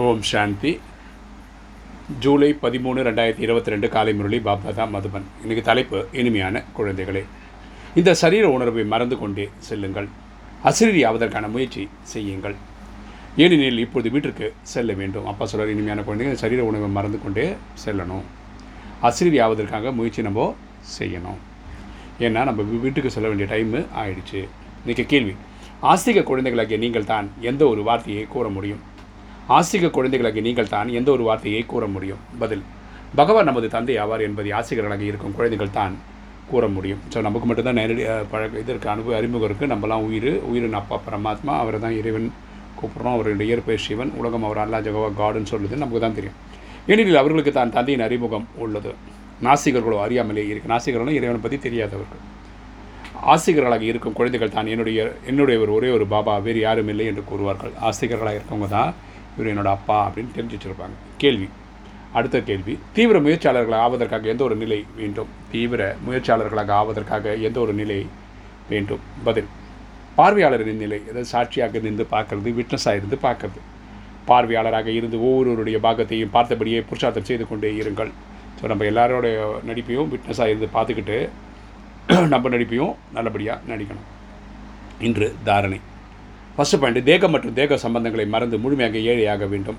ஓம் 0.00 0.20
சாந்தி. 0.28 0.70
ஜூலை 2.24 2.48
பதிமூணு 2.60 3.00
ரெண்டாயிரத்தி 3.06 3.42
இருபத்தி 3.46 3.72
ரெண்டு 3.72 3.88
காலை 3.94 4.12
முரளி 4.18 4.38
பாப்தாதா 4.46 4.84
மதுபன். 4.92 5.26
இன்னைக்கு 5.42 5.64
தலைப்பு 5.66 5.98
இனிமையான 6.20 6.62
குழந்தைகளே. 6.76 7.22
இந்த 8.00 8.14
சரீர 8.20 8.44
உணர்வை 8.50 8.84
மறந்து 8.92 9.16
கொண்டே 9.18 9.44
செல்லுங்கள். 9.68 10.08
அசிரியாவதற்கான 10.68 11.48
முயற்சி 11.54 11.82
செய்யுங்கள். 12.12 12.54
ஏனெனில் 13.36 13.82
இப்பொழுது 13.84 14.12
வீட்டிற்கு 14.14 14.48
செல்ல 14.72 14.92
வேண்டும். 15.00 15.26
அப்பா 15.32 15.46
சொல்கிற 15.52 15.74
இனிமையான 15.74 16.04
குழந்தைங்க 16.06 16.40
சரீர 16.44 16.64
உணவை 16.70 16.88
மறந்து 16.98 17.20
கொண்டே 17.24 17.46
செல்லணும். 17.84 18.24
அசிரியாவதற்காக 19.10 19.92
முயற்சி 19.98 20.22
நம்ம 20.28 20.46
செய்யணும். 20.98 21.40
ஏன்னா 22.26 22.44
நம்ம 22.50 22.62
வீட்டுக்கு 22.86 23.14
செல்ல 23.16 23.28
வேண்டிய 23.32 23.48
டைமு 23.54 23.82
ஆயிடுச்சு. 24.04 24.42
இன்றைக்கி 24.84 25.06
கேள்வி 25.12 25.36
ஆஸ்திக 25.92 26.24
குழந்தைகளாகிய 26.32 26.80
நீங்கள் 26.86 27.10
தான் 27.12 27.28
எந்த 27.50 27.62
ஒரு 27.74 27.82
வார்த்தையை 27.90 28.24
கூற 28.34 28.48
முடியும்? 28.56 28.82
ஆஸ்திக 29.56 29.90
குழந்தைகளுக்கு 29.96 30.46
நீங்கள் 30.46 30.72
தான் 30.74 30.88
எந்த 30.98 31.08
ஒரு 31.16 31.22
வார்த்தையை 31.28 31.62
கூற 31.72 31.84
முடியும்? 31.94 32.20
பதில் 32.42 32.62
பகவான் 33.20 33.48
நமது 33.50 33.68
தந்தை 33.74 33.94
ஆவார் 34.02 34.24
என்பதை 34.26 34.50
ஆசிரியர்களாக 34.58 35.04
இருக்கும் 35.10 35.34
குழந்தைகள் 35.38 35.76
தான் 35.78 35.94
கூற 36.50 36.64
முடியும். 36.76 37.00
ஸோ 37.12 37.18
நமக்கு 37.26 37.46
மட்டும்தான் 37.48 37.78
நேரடி 37.80 38.04
பழக்க 38.32 38.62
இதற்கு 38.64 38.88
அனுபவ 38.94 39.14
அறிமுகம் 39.18 39.48
இருக்குது 39.48 39.72
நம்மலாம் 39.72 40.04
உயிர் 40.08 40.32
உயிரின் 40.50 40.78
அப்பா 40.80 40.96
பரமாத்மா 41.06 41.54
அவரை 41.62 41.80
தான் 41.84 41.96
இறைவன் 42.00 42.28
கூப்பிட்றோம். 42.78 43.14
அவருடைய 43.16 43.46
இயற்பெயர் 43.50 43.84
சிவன் 43.86 44.12
உலகம் 44.20 44.46
அவர் 44.48 44.62
அல்லா 44.64 44.80
ஜகவா 44.86 45.08
காடுன்னு 45.20 45.52
சொல்லுது. 45.52 45.82
நமக்கு 45.82 46.04
தான் 46.06 46.18
தெரியும். 46.18 46.38
ஏனெனில் 46.92 47.20
அவர்களுக்கு 47.22 47.52
தான் 47.60 47.74
தந்தையின் 47.76 48.06
அறிமுகம் 48.08 48.46
உள்ளது. 48.64 48.92
நாசிகர்களோ 49.46 49.98
அறியாமலே 50.06 50.44
இருக்கு. 50.50 50.72
நாசிகர்களும் 50.74 51.18
இறைவனை 51.18 51.40
பற்றி 51.44 51.58
தெரியாதவர்கள். 51.66 52.22
ஆசிரியர்களாக 53.32 53.84
இருக்கும் 53.92 54.16
குழந்தைகள் 54.18 54.56
தான் 54.56 54.70
என்னுடைய 54.74 55.00
என்னுடைய 55.30 55.56
ஒரு 55.64 55.72
ஒரே 55.78 55.88
ஒரு 55.96 56.06
பாபா 56.12 56.34
வேறு 56.46 56.60
யாரும் 56.66 56.90
இல்லை 56.92 57.06
என்று 57.10 57.22
கூறுவார்கள். 57.30 57.74
ஆசிரியர்களாக 57.88 58.38
இருக்கவங்க 58.38 58.68
தான் 58.78 58.92
இவர் 59.36 59.50
என்னோடய 59.52 59.76
அப்பா 59.78 59.98
அப்படின்னு 60.08 60.36
தெரிஞ்சு 60.36 60.56
வச்சுருப்பாங்க. 60.56 60.96
கேள்வி. 61.16 61.48
அடுத்த 62.12 62.40
கேள்வி. 62.40 62.78
தீவிர 62.92 63.18
முயற்சியாளர்களாக 63.18 63.84
ஆவதற்காக 63.86 64.22
எந்த 64.22 64.44
ஒரு 64.44 64.54
நிலை 64.54 64.84
வேண்டும்? 64.96 65.28
தீவிர 65.50 65.96
முயற்சியாளர்களாக 66.06 66.72
ஆவதற்காக 66.80 67.34
எந்த 67.40 67.60
ஒரு 67.60 67.72
நிலை 67.72 68.06
வேண்டும்? 68.68 69.00
பதில். 69.24 69.46
பார்வையாளரின் 70.16 70.82
நிலை 70.84 70.98
அதாவது 70.98 71.24
சாட்சியாக 71.24 71.78
நின்று 71.78 72.06
பார்க்கறது 72.10 72.50
விட்னஸாக 72.58 72.96
இருந்து 72.96 73.18
பார்க்கறது. 73.22 73.60
பார்வையாளராக 74.26 74.86
இருந்து 74.86 75.16
ஒவ்வொருவருடைய 75.22 75.78
பாகத்தையும் 75.78 76.34
பார்த்தபடியே 76.34 76.80
புருஷார்த்தம் 76.90 77.24
செய்து 77.24 77.48
கொண்டே 77.48 77.70
இருங்கள். 77.72 78.10
ஸோ 78.58 78.66
நம்ம 78.66 78.84
எல்லாரோடைய 78.84 79.36
நடிப்பையும் 79.66 80.10
விட்னஸாக 80.12 80.52
இருந்து 80.52 80.68
பார்த்துக்கிட்டு 80.74 81.28
நம்ம 82.28 82.48
நடிப்பையும் 82.48 82.94
நல்லபடியாக 83.12 83.60
நடிக்கணும். 83.68 84.08
இன்று 85.00 85.34
தாரணை. 85.44 85.80
ஃபஸ்ட்டு 86.58 86.80
பாயிண்ட் 86.80 87.04
தேகம் 87.04 87.30
மற்றும் 87.30 87.52
தேக 87.52 87.74
சம்பந்தங்களை 87.74 88.26
மறந்து 88.26 88.58
முழுமையாக 88.58 88.98
ஏழையாக 88.98 89.46
வேண்டும். 89.46 89.76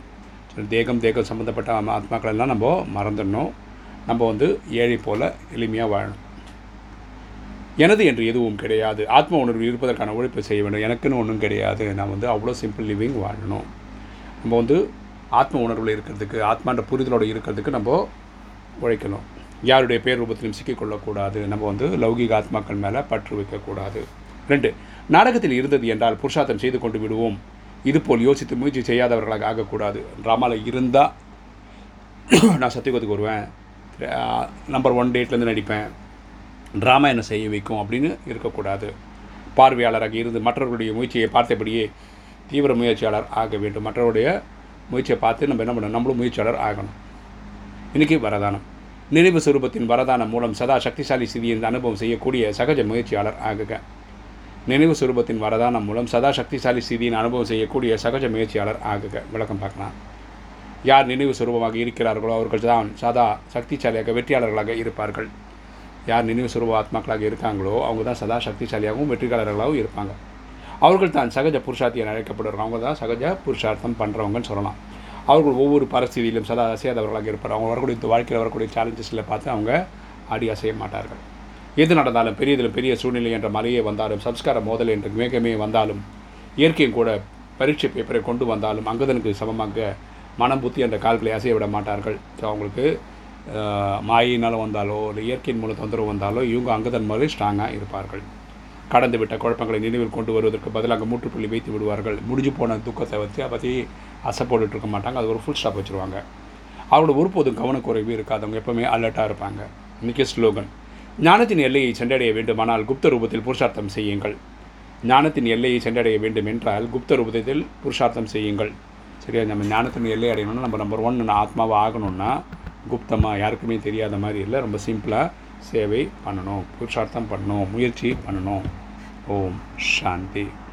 சரி, 0.56 0.68
தேகம் 0.68 1.00
தேகம் 1.00 1.24
சம்மந்தப்பட்ட 1.24 1.74
ஆத்ம- 1.74 2.00
ஆத்மாக்கள் 2.00 2.26
எல்லாம் 2.26 2.48
நம்ம 2.48 2.86
மறந்துடணும். 2.96 3.52
நம்ம 4.08 4.28
வந்து 4.28 4.60
ஏழை 4.70 4.98
போல் 4.98 5.34
எளிமையாக 5.56 5.90
வாழணும். 5.90 6.32
எனது 7.78 8.06
என்று 8.06 8.26
எதுவும் 8.26 8.56
கிடையாது. 8.56 9.10
ஆத்ம 9.10 9.38
உணர்வு 9.38 9.66
இருப்பதற்கான 9.66 10.14
உழைப்பு 10.14 10.44
செய்ய 10.44 10.64
வேண்டும். 10.64 10.82
எனக்குன்னு 10.82 11.20
ஒன்றும் 11.20 11.38
கிடையாது. 11.38 11.94
நான் 11.94 12.10
வந்து 12.10 12.30
அவ்வளோ 12.30 12.54
சிம்பிள் 12.62 12.84
லிவிங் 12.84 13.20
வாழணும். 13.20 13.64
நம்ம 14.42 14.56
வந்து 14.56 14.90
ஆத்ம 15.30 15.60
உணர்வில் 15.60 15.98
இருக்கிறதுக்கு 15.98 16.36
ஆத்மான்ற 16.36 16.84
புரிதலோடு 16.92 17.24
இருக்கிறதுக்கு 17.24 17.70
நம்ம 17.70 18.10
உழைக்கணும். 18.82 19.52
யாருடைய 19.64 20.02
பேர் 20.02 20.22
ரூபத்திலும் 20.22 20.54
சிக்கிக்கொள்ளக்கூடாது. 20.64 21.36
நம்ம 21.36 21.66
வந்து 21.66 21.88
லௌகிக 21.88 22.44
ஆத்மாக்கள் 22.44 22.76
மேலே 22.76 23.00
பற்று 23.10 23.38
வைக்கக்கூடாது. 23.38 24.04
ரெண்டு 24.52 24.70
நாடகத்தில் 25.16 25.58
இருந்தது 25.60 25.88
என்றால் 25.94 26.20
புருஷார்த்தம் 26.22 26.62
செய்து 26.64 26.78
கொண்டு 26.80 27.00
விடுவோம். 27.00 27.38
இதுபோல் 27.90 28.26
யோசித்து 28.28 28.56
முயற்சி 28.56 28.82
செய்யாதவர்களாக 28.90 29.46
ஆகக்கூடாது. 29.52 30.00
ட்ராமாவில் 30.24 30.68
இருந்தால் 30.72 31.12
நான் 32.62 32.76
சத்தியகுத்துக்கு 32.76 33.16
வருவேன். 33.16 33.46
நம்பர் 34.74 34.98
ஒன் 35.00 35.12
டேட்லேருந்து 35.16 35.52
நடிப்பேன். 35.52 35.88
ட்ராமா 36.84 37.08
என்ன 37.14 37.24
செய்ய 37.32 37.50
வைக்கும் 37.54 37.82
அப்படின்னு 37.82 38.10
இருக்கக்கூடாது. 38.32 38.88
பார்வையாளராக 39.58 40.16
இருந்து 40.22 40.40
மற்றவர்களுடைய 40.46 40.92
முயற்சியை 40.98 41.28
பார்த்தபடியே 41.34 41.84
தீவிர 42.52 42.74
முயற்சியாளர் 42.74 43.28
ஆக 43.42 43.58
வேண்டும். 43.64 43.86
மற்றவருடைய 43.88 44.28
முயற்சியை 44.92 45.18
பார்த்து 45.26 45.50
நம்ம 45.50 45.64
என்ன 45.64 45.74
பண்ணணும்? 45.76 45.96
நம்மளும் 45.98 46.22
முயற்சியாளர் 46.22 46.62
ஆகணும். 46.68 46.96
இன்றைக்கி 47.96 48.18
வரதானம். 48.28 48.64
நினைவு 49.16 49.40
சுரூபத்தின் 49.46 49.90
வரதானம் 49.92 50.32
மூலம் 50.34 50.54
சதா 50.60 50.76
சக்திசாலி 50.86 51.26
ஸ்திதியின் 51.32 51.70
அனுபவம் 51.72 52.00
செய்யக்கூடிய 52.02 52.54
சகஜ 52.58 52.86
முயற்சியாளர் 52.92 53.40
ஆகுக. 53.50 53.80
நினைவு 54.72 54.94
சுரூபத்தின் 55.00 55.42
வரதானம் 55.44 55.88
மூலம் 55.88 56.10
சதா 56.12 56.30
சக்திசாலி 56.38 56.82
ஸ்திதியின் 56.86 57.18
அனுபவம் 57.22 57.48
செய்யக்கூடிய 57.50 57.94
சகஜ 58.04 58.26
முயற்சியாளர் 58.34 58.78
ஆகுக. 58.92 59.16
விளக்கம் 59.34 59.60
பார்க்கலாம். 59.64 59.96
யார் 60.90 61.08
நினைவு 61.10 61.34
சுரூபமாக 61.40 61.76
இருக்கிறார்களோ 61.82 62.34
அவர்கள் 62.38 62.64
தான் 62.70 62.88
சதா 63.02 63.26
சக்திசாலியாக 63.56 64.14
வெற்றியாளர்களாக 64.18 64.78
இருப்பார்கள். 64.84 65.28
யார் 66.12 66.28
நினைவு 66.30 66.52
சுரூப 66.54 66.78
ஆத்மாக்களாக 66.82 67.28
இருக்காங்களோ 67.30 67.76
அவங்க 67.88 68.06
தான் 68.10 68.20
சதா 68.22 68.38
சக்திசாலியாகவும் 68.48 69.12
வெற்றியாளர்களாகவும் 69.14 69.82
இருப்பாங்க. 69.82 70.16
அவர்கள் 70.86 71.14
தான் 71.18 71.34
சகஜ 71.38 71.64
புருஷார்த்தி 71.68 72.04
என 72.06 72.14
அழைக்கப்படுறாங்க 72.14 72.66
அவங்க 72.66 72.82
தான் 72.88 73.00
சகஜ 73.02 73.36
புருஷார்த்தம் 73.48 74.00
பண்ணுறவங்கன்னு 74.04 74.52
சொல்லலாம். 74.52 74.80
அவர்கள் 75.34 75.62
ஒவ்வொரு 75.66 75.88
பரிஸ்திதியிலும் 75.96 76.50
சதா 76.52 76.70
அசையாதவர்களாக 76.78 77.32
இருப்பார் 77.34 77.58
அவங்க 77.58 77.72
வரக்கூடிய 77.74 78.00
இந்த 78.00 78.10
வாழ்க்கையில் 78.16 78.44
வரக்கூடிய 78.46 78.70
சேலஞ்சஸில் 78.78 79.28
பார்த்து 79.34 79.54
அவங்க 79.58 79.72
ஆடி 80.34 80.48
அசைய 80.56 80.74
மாட்டார்கள். 80.86 81.24
எது 81.82 81.94
நடந்தாலும் 82.00 82.36
பெரியதில் 82.40 82.76
பெரிய 82.76 82.94
சூழ்நிலை 83.02 83.30
என்ற 83.38 83.50
மலையே 83.56 83.80
வந்தாலும் 83.88 84.22
சம்ஸ்கார 84.26 84.58
மோதல் 84.68 84.92
என்ற 84.96 85.08
மேகமே 85.20 85.54
வந்தாலும் 85.62 86.02
இயற்கையும் 86.60 86.98
கூட 86.98 87.10
பரீட்சை 87.60 87.88
பேப்பரை 87.94 88.20
கொண்டு 88.28 88.44
வந்தாலும் 88.52 88.88
அங்கதனுக்கு 88.92 89.32
சமமாக 89.40 89.88
மனம் 90.42 90.62
புத்தி 90.64 90.84
என்ற 90.86 90.98
கால்களை 91.06 91.32
அசைய 91.38 91.54
விட 91.56 91.66
மாட்டார்கள். 91.76 92.18
ஸோ 92.38 92.44
அவங்களுக்கு 92.50 92.86
மாயினால் 94.10 94.58
வந்தாலோ 94.64 95.00
இல்லை 95.12 95.24
இயற்கையின் 95.30 95.62
மூலம் 95.62 95.80
தொந்தரவு 95.82 96.12
வந்தாலோ 96.12 96.44
இவங்க 96.52 96.70
அங்கதன் 96.76 97.10
மாதிரி 97.10 97.32
ஸ்ட்ராங்காக 97.34 97.76
இருப்பார்கள். 97.78 98.24
கடந்து 98.94 99.18
விட்ட 99.22 99.36
குழப்பங்களை 99.44 99.80
நினைவில் 99.86 100.16
கொண்டு 100.18 100.32
வருவதற்கு 100.36 100.70
பதிலாக 100.78 101.06
முற்றுப்புள்ளி 101.12 101.50
வைத்து 101.54 101.74
விடுவார்கள். 101.76 102.18
முடிஞ்சு 102.30 102.52
போன 102.60 102.78
துக்கத்தை 102.88 103.20
வச்சு 103.24 103.40
அதை 103.46 103.52
பற்றி 103.56 103.72
அசை 104.32 104.46
இருக்க 104.70 104.88
மாட்டாங்க. 104.96 105.18
அது 105.22 105.32
ஒரு 105.34 105.42
ஃபுல் 105.46 105.60
ஸ்டாப் 105.62 105.80
வச்சுருவாங்க. 105.80 106.18
அவரோட 106.94 107.12
ஒருபோதும் 107.22 107.60
கவனக்குறைவு 107.64 108.14
இருக்காதவங்க 108.18 108.62
எப்போவுமே 108.62 108.88
அலர்ட்டாக 108.96 109.30
இருப்பாங்க. 109.30 109.62
இன்றைக்கி 110.02 110.26
ஸ்லோகன் 110.34 110.72
ஞானத்தின் 111.20 111.58
எல்லையை 111.58 111.94
சென்றடைய 111.94 112.34
வேண்டுமானால் 112.34 112.84
குப்த 112.84 113.02
ரூபத்தில் 113.02 113.42
புருஷார்த்தம் 113.42 113.88
செய்யுங்கள். 113.88 114.36
ஞானத்தின் 115.04 115.46
எல்லையை 115.46 115.80
சென்றடைய 115.80 116.20
வேண்டும் 116.20 116.46
என்றால் 116.46 116.88
குப்த 116.96 117.16
ரூபத்தில் 117.16 117.66
புருஷார்த்தம் 117.84 118.26
செய்யுங்கள். 118.26 118.72
சரியா? 119.18 119.44
நம்ம 119.44 119.64
ஞானத்தின் 119.64 120.06
எல்லை 120.06 120.30
அடையணும்னா 120.30 120.66
நம்ம 120.66 120.78
நம்பர் 120.78 121.00
ஒன் 121.00 121.30
ஆத்மாவாக 121.30 121.82
ஆகணும்னா 121.84 122.42
குப்தமாக 122.92 123.40
யாருக்குமே 123.40 123.78
தெரியாத 123.78 124.18
மாதிரி 124.18 124.40
இல்லை. 124.40 124.60
ரொம்ப 124.60 124.78
சிம்பிளாக 124.86 125.32
சேவை 125.60 126.10
பண்ணணும் 126.26 126.64
புருஷார்த்தம் 126.80 127.28
பண்ணணும் 127.32 127.72
முயற்சி 127.72 128.16
பண்ணணும். 128.30 128.62
ஓம் 129.28 129.60
சாந்தி. 129.78 130.48